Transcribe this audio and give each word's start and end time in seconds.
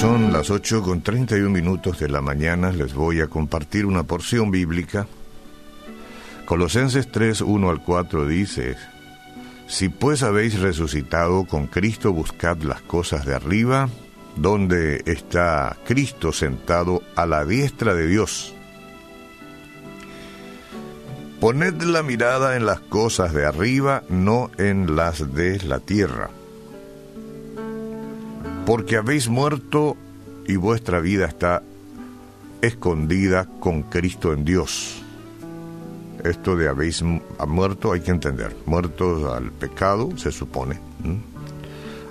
son 0.00 0.32
las 0.32 0.48
8 0.48 0.84
con 0.84 1.02
31 1.02 1.50
minutos 1.50 1.98
de 1.98 2.08
la 2.08 2.20
mañana. 2.20 2.70
Les 2.70 2.94
voy 2.94 3.20
a 3.20 3.26
compartir 3.26 3.84
una 3.84 4.04
porción 4.04 4.52
bíblica. 4.52 5.08
Colosenses 6.46 7.10
3, 7.10 7.40
1 7.40 7.68
al 7.68 7.82
4 7.82 8.24
dice, 8.26 8.76
Si 9.66 9.88
pues 9.88 10.22
habéis 10.22 10.60
resucitado 10.60 11.46
con 11.46 11.66
Cristo, 11.66 12.12
buscad 12.12 12.58
las 12.58 12.80
cosas 12.82 13.26
de 13.26 13.34
arriba, 13.34 13.88
donde 14.36 15.02
está 15.04 15.76
Cristo 15.84 16.32
sentado 16.32 17.02
a 17.16 17.26
la 17.26 17.44
diestra 17.44 17.92
de 17.94 18.06
Dios. 18.06 18.54
Poned 21.40 21.82
la 21.82 22.04
mirada 22.04 22.54
en 22.54 22.66
las 22.66 22.78
cosas 22.78 23.32
de 23.34 23.46
arriba, 23.46 24.04
no 24.08 24.52
en 24.58 24.94
las 24.94 25.34
de 25.34 25.58
la 25.64 25.80
tierra 25.80 26.30
porque 28.68 28.98
habéis 28.98 29.30
muerto 29.30 29.96
y 30.46 30.56
vuestra 30.56 31.00
vida 31.00 31.24
está 31.24 31.62
escondida 32.60 33.48
con 33.60 33.80
Cristo 33.84 34.34
en 34.34 34.44
Dios. 34.44 35.02
Esto 36.22 36.54
de 36.54 36.68
habéis 36.68 37.02
muerto 37.02 37.92
hay 37.92 38.02
que 38.02 38.10
entender. 38.10 38.54
Muertos 38.66 39.24
al 39.32 39.52
pecado, 39.52 40.10
se 40.18 40.32
supone. 40.32 40.78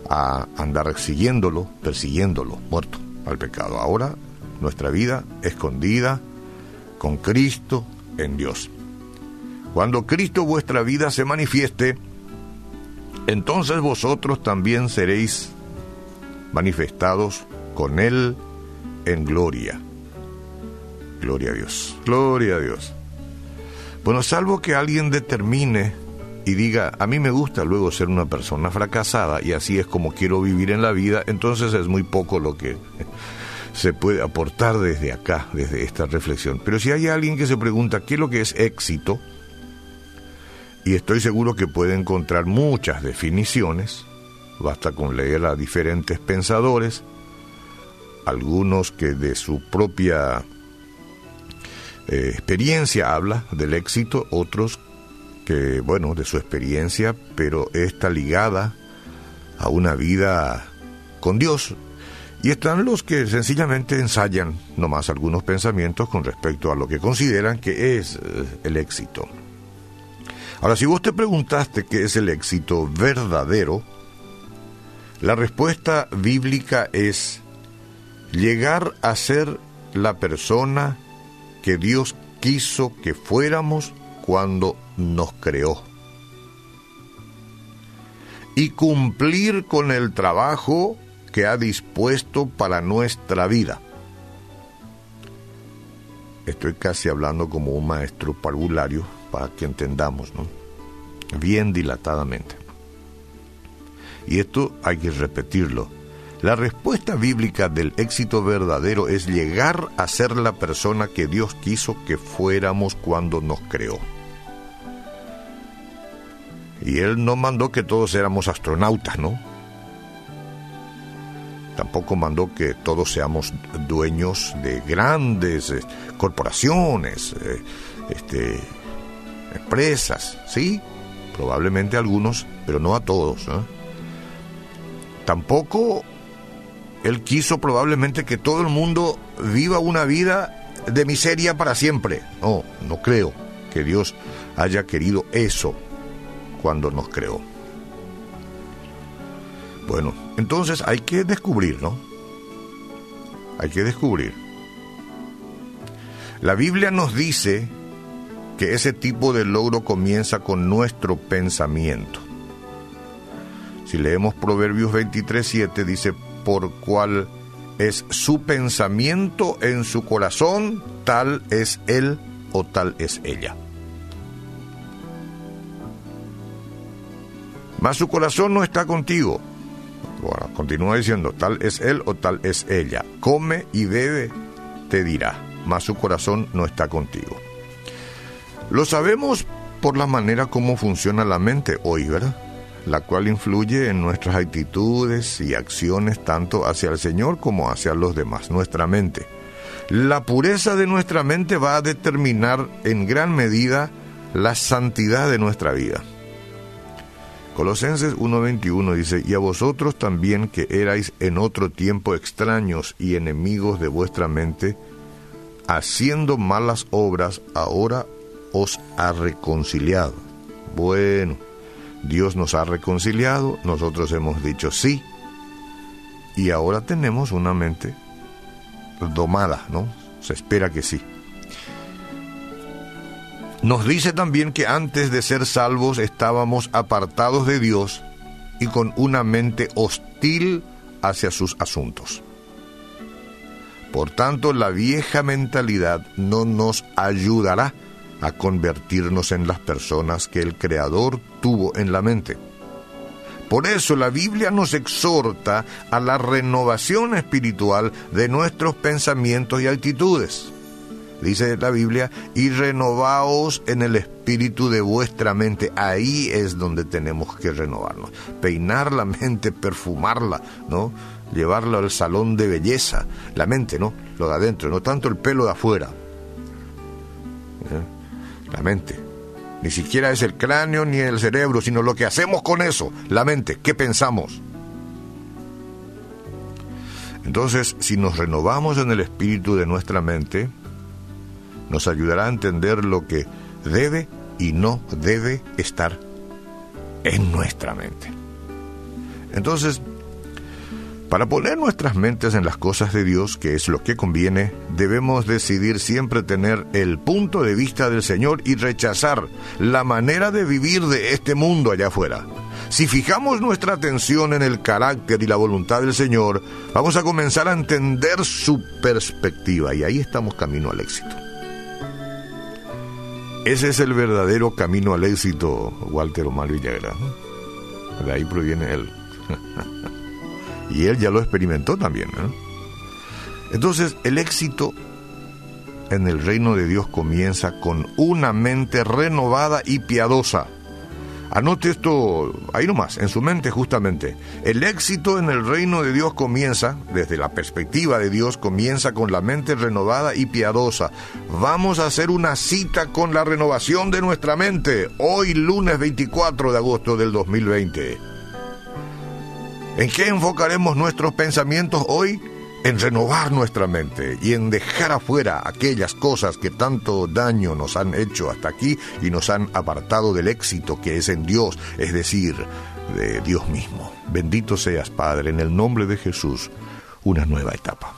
A 0.09 0.47
andar 0.57 0.97
siguiéndolo, 0.97 1.69
persiguiéndolo, 1.83 2.57
muerto 2.71 2.97
al 3.27 3.37
pecado. 3.37 3.77
Ahora 3.77 4.15
nuestra 4.59 4.89
vida 4.89 5.25
escondida 5.43 6.19
con 6.97 7.17
Cristo 7.17 7.85
en 8.17 8.35
Dios. 8.35 8.71
Cuando 9.75 10.07
Cristo 10.07 10.43
vuestra 10.43 10.81
vida 10.81 11.11
se 11.11 11.23
manifieste, 11.23 11.99
entonces 13.27 13.79
vosotros 13.79 14.41
también 14.41 14.89
seréis 14.89 15.51
manifestados 16.53 17.45
con 17.75 17.99
Él 17.99 18.35
en 19.05 19.25
gloria. 19.25 19.79
Gloria 21.21 21.51
a 21.51 21.53
Dios, 21.53 21.95
gloria 22.05 22.55
a 22.55 22.59
Dios. 22.59 22.93
Bueno, 24.03 24.23
salvo 24.23 24.61
que 24.61 24.75
alguien 24.75 25.09
determine 25.09 25.93
y 26.45 26.53
diga, 26.53 26.93
a 26.97 27.07
mí 27.07 27.19
me 27.19 27.29
gusta 27.29 27.65
luego 27.65 27.91
ser 27.91 28.07
una 28.07 28.25
persona 28.25 28.71
fracasada 28.71 29.41
y 29.41 29.51
así 29.51 29.79
es 29.79 29.85
como 29.85 30.13
quiero 30.13 30.41
vivir 30.41 30.71
en 30.71 30.81
la 30.81 30.93
vida, 30.93 31.23
entonces 31.27 31.73
es 31.73 31.87
muy 31.87 32.03
poco 32.03 32.39
lo 32.39 32.55
que 32.57 32.77
se 33.73 33.91
puede 33.91 34.21
aportar 34.21 34.77
desde 34.77 35.11
acá, 35.11 35.47
desde 35.51 35.83
esta 35.83 36.05
reflexión. 36.05 36.61
Pero 36.63 36.79
si 36.79 36.91
hay 36.91 37.07
alguien 37.07 37.37
que 37.37 37.47
se 37.47 37.57
pregunta 37.57 37.99
qué 38.01 38.13
es 38.13 38.19
lo 38.19 38.29
que 38.29 38.41
es 38.41 38.55
éxito, 38.57 39.19
y 40.85 40.95
estoy 40.95 41.19
seguro 41.19 41.53
que 41.55 41.67
puede 41.67 41.95
encontrar 41.95 42.45
muchas 42.45 43.03
definiciones, 43.03 44.05
Basta 44.59 44.91
con 44.91 45.15
leer 45.15 45.45
a 45.45 45.55
diferentes 45.55 46.19
pensadores, 46.19 47.03
algunos 48.25 48.91
que 48.91 49.13
de 49.13 49.35
su 49.35 49.61
propia 49.69 50.43
eh, 52.07 52.31
experiencia 52.33 53.13
habla 53.13 53.45
del 53.51 53.73
éxito, 53.73 54.27
otros 54.31 54.79
que, 55.45 55.79
bueno, 55.79 56.13
de 56.13 56.25
su 56.25 56.37
experiencia, 56.37 57.15
pero 57.35 57.69
está 57.73 58.09
ligada 58.09 58.75
a 59.57 59.69
una 59.69 59.95
vida 59.95 60.67
con 61.19 61.39
Dios. 61.39 61.75
Y 62.43 62.51
están 62.51 62.85
los 62.85 63.01
que 63.03 63.25
sencillamente 63.27 63.99
ensayan 63.99 64.57
nomás 64.75 65.09
algunos 65.09 65.43
pensamientos 65.43 66.07
con 66.09 66.23
respecto 66.23 66.71
a 66.71 66.75
lo 66.75 66.87
que 66.87 66.99
consideran 66.99 67.59
que 67.59 67.97
es 67.97 68.15
eh, 68.15 68.19
el 68.63 68.77
éxito. 68.77 69.27
Ahora, 70.61 70.75
si 70.75 70.85
vos 70.85 71.01
te 71.01 71.13
preguntaste 71.13 71.85
qué 71.85 72.03
es 72.03 72.15
el 72.15 72.29
éxito 72.29 72.87
verdadero, 72.87 73.83
la 75.21 75.35
respuesta 75.35 76.07
bíblica 76.11 76.89
es 76.93 77.41
llegar 78.31 78.93
a 79.01 79.15
ser 79.15 79.59
la 79.93 80.19
persona 80.19 80.97
que 81.63 81.77
Dios 81.77 82.15
quiso 82.39 82.93
que 83.01 83.13
fuéramos 83.13 83.93
cuando 84.25 84.77
nos 84.95 85.33
creó. 85.33 85.81
Y 88.55 88.71
cumplir 88.71 89.65
con 89.65 89.91
el 89.91 90.13
trabajo 90.13 90.97
que 91.31 91.45
ha 91.45 91.57
dispuesto 91.57 92.47
para 92.47 92.81
nuestra 92.81 93.47
vida. 93.47 93.79
Estoy 96.45 96.73
casi 96.73 97.09
hablando 97.09 97.49
como 97.49 97.71
un 97.71 97.87
maestro 97.87 98.33
parvulario 98.33 99.05
para 99.31 99.49
que 99.49 99.65
entendamos, 99.65 100.33
¿no? 100.33 100.47
Bien 101.39 101.73
dilatadamente. 101.73 102.66
Y 104.27 104.39
esto 104.39 104.77
hay 104.83 104.97
que 104.97 105.09
repetirlo. 105.09 105.89
La 106.41 106.55
respuesta 106.55 107.15
bíblica 107.15 107.67
del 107.67 107.93
éxito 107.97 108.43
verdadero 108.43 109.07
es 109.07 109.25
llegar 109.25 109.87
a 109.97 110.07
ser 110.07 110.37
la 110.37 110.53
persona 110.53 111.07
que 111.07 111.25
Dios 111.25 111.55
quiso 111.55 111.97
que 112.05 112.17
fuéramos 112.17 112.93
cuando 112.93 113.41
nos 113.41 113.59
creó. 113.61 113.97
Y 116.81 116.99
Él 116.99 117.25
no 117.25 117.35
mandó 117.35 117.71
que 117.71 117.81
todos 117.81 118.13
éramos 118.13 118.47
astronautas, 118.47 119.17
¿no? 119.17 119.39
Tampoco 121.75 122.15
mandó 122.15 122.53
que 122.53 122.75
todos 122.75 123.11
seamos 123.11 123.53
dueños 123.87 124.55
de 124.63 124.81
grandes 124.81 125.71
eh, 125.71 125.79
corporaciones, 126.17 127.33
eh, 127.33 127.61
este, 128.09 128.59
empresas, 129.55 130.37
¿sí? 130.47 130.81
Probablemente 131.35 131.97
algunos, 131.97 132.45
pero 132.65 132.79
no 132.79 132.95
a 132.95 132.99
todos. 132.99 133.47
¿eh? 133.47 133.76
Tampoco 135.27 136.05
él 137.03 137.21
quiso 137.21 137.57
probablemente 137.57 138.23
que 138.23 138.37
todo 138.37 138.61
el 138.61 138.67
mundo 138.67 139.19
viva 139.53 139.77
una 139.77 140.05
vida 140.05 140.71
de 140.87 141.03
miseria 141.03 141.57
para 141.57 141.75
siempre. 141.75 142.21
No, 142.41 142.63
no 142.87 143.01
creo 143.01 143.33
que 143.73 143.83
Dios 143.83 144.15
haya 144.55 144.85
querido 144.85 145.25
eso 145.33 145.75
cuando 146.61 146.91
nos 146.91 147.09
creó. 147.09 147.41
Bueno, 149.85 150.13
entonces 150.37 150.81
hay 150.87 150.99
que 150.99 151.25
descubrir, 151.25 151.81
¿no? 151.81 151.97
Hay 153.59 153.69
que 153.69 153.83
descubrir. 153.83 154.33
La 156.39 156.55
Biblia 156.55 156.89
nos 156.89 157.13
dice 157.13 157.67
que 158.57 158.75
ese 158.75 158.93
tipo 158.93 159.33
de 159.33 159.43
logro 159.43 159.83
comienza 159.83 160.39
con 160.39 160.69
nuestro 160.69 161.17
pensamiento. 161.17 162.26
Si 163.87 163.97
leemos 163.97 164.33
Proverbios 164.33 164.91
23, 164.91 165.47
7, 165.47 165.85
dice, 165.85 166.13
por 166.43 166.71
cual 166.81 167.29
es 167.77 168.03
su 168.09 168.41
pensamiento 168.41 169.57
en 169.61 169.85
su 169.85 170.03
corazón, 170.03 170.83
tal 171.05 171.41
es 171.51 171.79
él 171.87 172.19
o 172.51 172.65
tal 172.65 172.95
es 172.99 173.21
ella. 173.23 173.55
Mas 177.79 177.95
su 177.95 178.09
corazón 178.09 178.53
no 178.53 178.63
está 178.63 178.85
contigo. 178.85 179.39
Bueno, 180.21 180.53
continúa 180.53 180.97
diciendo, 180.97 181.31
tal 181.31 181.59
es 181.61 181.79
él 181.79 182.01
o 182.05 182.13
tal 182.13 182.41
es 182.43 182.65
ella. 182.69 183.05
Come 183.21 183.67
y 183.71 183.85
bebe, 183.85 184.31
te 184.89 185.05
dirá, 185.05 185.39
mas 185.65 185.85
su 185.85 185.95
corazón 185.95 186.49
no 186.53 186.65
está 186.65 186.89
contigo. 186.89 187.37
Lo 188.69 188.83
sabemos 188.83 189.45
por 189.79 189.95
la 189.95 190.07
manera 190.07 190.47
como 190.47 190.75
funciona 190.75 191.23
la 191.23 191.39
mente 191.39 191.77
hoy, 191.83 192.09
¿verdad? 192.09 192.46
La 192.87 193.01
cual 193.01 193.27
influye 193.27 193.89
en 193.89 194.01
nuestras 194.01 194.35
actitudes 194.35 195.41
y 195.41 195.53
acciones 195.53 196.23
tanto 196.23 196.65
hacia 196.65 196.89
el 196.89 196.97
Señor 196.97 197.39
como 197.39 197.69
hacia 197.69 197.93
los 197.93 198.15
demás, 198.15 198.49
nuestra 198.49 198.87
mente. 198.87 199.27
La 199.89 200.23
pureza 200.23 200.75
de 200.75 200.87
nuestra 200.87 201.23
mente 201.23 201.57
va 201.57 201.77
a 201.77 201.81
determinar 201.81 202.67
en 202.83 203.05
gran 203.07 203.35
medida 203.35 203.89
la 204.33 204.55
santidad 204.55 205.29
de 205.29 205.39
nuestra 205.39 205.71
vida. 205.71 206.03
Colosenses 207.55 208.15
1:21 208.15 208.93
dice, 208.95 209.23
y 209.25 209.33
a 209.33 209.39
vosotros 209.39 209.95
también 209.97 210.47
que 210.47 210.67
erais 210.69 211.13
en 211.19 211.37
otro 211.37 211.71
tiempo 211.71 212.13
extraños 212.13 212.95
y 212.99 213.15
enemigos 213.15 213.79
de 213.79 213.87
vuestra 213.87 214.27
mente, 214.27 214.77
haciendo 215.67 216.37
malas 216.37 216.85
obras, 216.91 217.41
ahora 217.55 218.05
os 218.53 218.79
ha 218.97 219.11
reconciliado. 219.11 220.13
Bueno, 220.75 221.37
Dios 222.03 222.35
nos 222.35 222.53
ha 222.53 222.63
reconciliado, 222.63 223.59
nosotros 223.63 224.11
hemos 224.11 224.43
dicho 224.43 224.71
sí, 224.71 225.01
y 226.35 226.51
ahora 226.51 226.81
tenemos 226.81 227.31
una 227.31 227.53
mente 227.53 227.95
domada, 229.13 229.65
¿no? 229.69 229.87
Se 230.21 230.33
espera 230.33 230.69
que 230.69 230.81
sí. 230.81 231.01
Nos 233.63 233.87
dice 233.87 234.13
también 234.13 234.53
que 234.53 234.67
antes 234.67 235.09
de 235.11 235.21
ser 235.21 235.45
salvos 235.45 235.97
estábamos 235.97 236.69
apartados 236.73 237.47
de 237.47 237.59
Dios 237.59 238.03
y 238.59 238.67
con 238.67 238.93
una 238.95 239.23
mente 239.23 239.67
hostil 239.75 240.63
hacia 241.01 241.31
sus 241.31 241.55
asuntos. 241.59 242.21
Por 243.91 244.11
tanto, 244.11 244.53
la 244.53 244.69
vieja 244.69 245.23
mentalidad 245.23 246.05
no 246.17 246.45
nos 246.45 246.85
ayudará 246.95 247.73
a 248.21 248.31
convertirnos 248.31 249.31
en 249.31 249.47
las 249.47 249.59
personas 249.59 250.27
que 250.27 250.39
el 250.39 250.55
Creador 250.55 251.19
tuvo 251.41 251.75
en 251.75 251.91
la 251.91 252.01
mente. 252.01 252.37
Por 253.49 253.65
eso 253.65 253.95
la 253.95 254.09
Biblia 254.09 254.51
nos 254.51 254.73
exhorta 254.73 255.63
a 255.89 255.99
la 255.99 256.17
renovación 256.17 257.15
espiritual 257.15 257.93
de 258.11 258.27
nuestros 258.27 258.75
pensamientos 258.75 259.61
y 259.61 259.67
actitudes. 259.67 260.51
Dice 261.21 261.57
la 261.57 261.71
Biblia, 261.71 262.11
y 262.35 262.49
renovaos 262.49 263.63
en 263.65 263.81
el 263.81 263.95
espíritu 263.95 264.69
de 264.69 264.81
vuestra 264.81 265.33
mente. 265.33 265.71
Ahí 265.75 266.29
es 266.31 266.57
donde 266.57 266.85
tenemos 266.85 267.35
que 267.37 267.51
renovarnos. 267.51 268.11
Peinar 268.39 268.93
la 268.93 269.05
mente, 269.05 269.51
perfumarla, 269.51 270.41
¿no? 270.69 270.91
Llevarla 271.33 271.79
al 271.79 271.89
salón 271.89 272.37
de 272.37 272.47
belleza. 272.47 273.07
La 273.33 273.47
mente, 273.47 273.79
¿no? 273.79 273.93
Lo 274.19 274.29
de 274.29 274.35
adentro, 274.35 274.69
no 274.69 274.81
tanto 274.81 275.07
el 275.07 275.17
pelo 275.17 275.45
de 275.45 275.51
afuera. 275.51 275.89
¿Eh? 277.71 277.96
La 278.51 278.61
mente. 278.61 278.99
Ni 279.61 279.71
siquiera 279.71 280.11
es 280.11 280.21
el 280.21 280.35
cráneo 280.35 280.85
ni 280.85 280.97
el 280.97 281.19
cerebro, 281.19 281.61
sino 281.61 281.81
lo 281.81 281.95
que 281.95 282.05
hacemos 282.05 282.41
con 282.43 282.61
eso, 282.61 282.91
la 283.09 283.25
mente, 283.25 283.57
qué 283.61 283.73
pensamos. 283.73 284.41
Entonces, 287.25 287.75
si 287.79 287.97
nos 287.97 288.17
renovamos 288.17 288.77
en 288.77 288.91
el 288.91 289.01
espíritu 289.01 289.55
de 289.55 289.65
nuestra 289.65 290.01
mente, 290.01 290.49
nos 291.69 291.87
ayudará 291.87 292.25
a 292.25 292.29
entender 292.29 292.85
lo 292.85 293.07
que 293.07 293.25
debe 293.65 294.07
y 294.39 294.53
no 294.53 294.79
debe 295.01 295.41
estar 295.57 295.99
en 297.03 297.31
nuestra 297.31 297.73
mente. 297.73 298.11
Entonces, 299.33 299.81
para 301.09 301.27
poner 301.27 301.57
nuestras 301.57 301.95
mentes 301.95 302.33
en 302.33 302.43
las 302.43 302.57
cosas 302.57 302.91
de 302.91 303.03
Dios, 303.03 303.37
que 303.37 303.55
es 303.55 303.69
lo 303.69 303.81
que 303.81 303.95
conviene, 303.95 304.51
debemos 304.75 305.25
decidir 305.25 305.79
siempre 305.79 306.21
tener 306.21 306.65
el 306.73 306.99
punto 306.99 307.43
de 307.43 307.55
vista 307.55 307.89
del 307.89 308.03
Señor 308.03 308.41
y 308.45 308.55
rechazar 308.55 309.27
la 309.59 309.83
manera 309.83 310.31
de 310.31 310.43
vivir 310.43 310.85
de 310.85 311.13
este 311.13 311.33
mundo 311.33 311.71
allá 311.71 311.87
afuera. 311.87 312.25
Si 312.69 312.87
fijamos 312.87 313.39
nuestra 313.39 313.73
atención 313.73 314.33
en 314.33 314.41
el 314.41 314.61
carácter 314.61 315.23
y 315.23 315.27
la 315.27 315.37
voluntad 315.37 315.81
del 315.81 315.93
Señor, 315.93 316.43
vamos 316.73 316.97
a 316.97 317.03
comenzar 317.03 317.47
a 317.47 317.53
entender 317.53 318.25
su 318.25 318.61
perspectiva 318.81 319.73
y 319.73 319.83
ahí 319.83 319.99
estamos 319.99 320.35
camino 320.35 320.71
al 320.71 320.81
éxito. 320.81 321.15
Ese 323.45 323.69
es 323.69 323.79
el 323.79 323.93
verdadero 323.93 324.53
camino 324.55 324.93
al 324.93 325.05
éxito, 325.05 325.69
Walter 325.89 326.27
Omar 326.27 326.51
Villagra. 326.51 326.93
De 328.05 328.11
ahí 328.11 328.25
proviene 328.25 328.73
él. 328.73 328.89
y 330.69 330.85
él 330.85 330.97
ya 330.97 331.09
lo 331.09 331.19
experimentó 331.19 331.77
también. 331.77 332.09
Entonces, 333.51 333.95
el 334.03 334.17
éxito 334.17 334.73
en 335.89 336.07
el 336.07 336.21
reino 336.21 336.55
de 336.55 336.67
Dios 336.67 336.87
comienza 336.87 337.59
con 337.59 337.87
una 337.97 338.33
mente 338.33 338.83
renovada 338.83 339.61
y 339.65 339.79
piadosa. 339.79 340.47
Anote 341.29 341.69
esto 341.69 342.33
ahí 342.53 342.65
nomás, 342.67 342.97
en 342.97 343.09
su 343.09 343.21
mente 343.21 343.51
justamente. 343.51 344.15
El 344.43 344.63
éxito 344.63 345.19
en 345.19 345.29
el 345.29 345.45
reino 345.45 345.83
de 345.83 345.91
Dios 345.91 346.13
comienza, 346.13 346.77
desde 346.93 347.17
la 347.17 347.31
perspectiva 347.31 347.99
de 347.99 348.09
Dios, 348.09 348.37
comienza 348.37 348.93
con 348.93 349.11
la 349.11 349.21
mente 349.21 349.55
renovada 349.55 350.15
y 350.15 350.25
piadosa. 350.25 350.91
Vamos 351.29 351.79
a 351.79 351.87
hacer 351.87 352.09
una 352.11 352.35
cita 352.35 352.87
con 352.87 353.13
la 353.13 353.25
renovación 353.25 353.91
de 353.91 354.01
nuestra 354.01 354.37
mente, 354.37 354.87
hoy 354.99 355.33
lunes 355.33 355.77
24 355.79 356.53
de 356.53 356.57
agosto 356.57 356.95
del 356.95 357.11
2020. 357.11 358.16
¿En 359.77 359.91
qué 359.91 360.07
enfocaremos 360.07 360.75
nuestros 360.75 361.13
pensamientos 361.13 361.85
hoy? 361.87 362.19
en 362.63 362.79
renovar 362.79 363.31
nuestra 363.31 363.67
mente 363.67 364.17
y 364.21 364.33
en 364.33 364.49
dejar 364.49 364.91
afuera 364.91 365.41
aquellas 365.45 365.93
cosas 365.93 366.37
que 366.37 366.49
tanto 366.49 367.07
daño 367.07 367.55
nos 367.55 367.77
han 367.77 367.93
hecho 367.93 368.29
hasta 368.29 368.49
aquí 368.49 368.77
y 369.01 369.09
nos 369.09 369.29
han 369.29 369.49
apartado 369.53 370.11
del 370.11 370.27
éxito 370.27 370.81
que 370.81 370.97
es 370.97 371.07
en 371.07 371.23
Dios, 371.23 371.57
es 371.77 371.93
decir, 371.93 372.35
de 372.95 373.21
Dios 373.21 373.47
mismo. 373.47 373.93
Bendito 374.11 374.57
seas, 374.57 374.89
Padre, 374.89 375.29
en 375.29 375.39
el 375.39 375.55
nombre 375.55 375.85
de 375.85 375.95
Jesús, 375.95 376.49
una 377.03 377.25
nueva 377.25 377.53
etapa. 377.53 377.96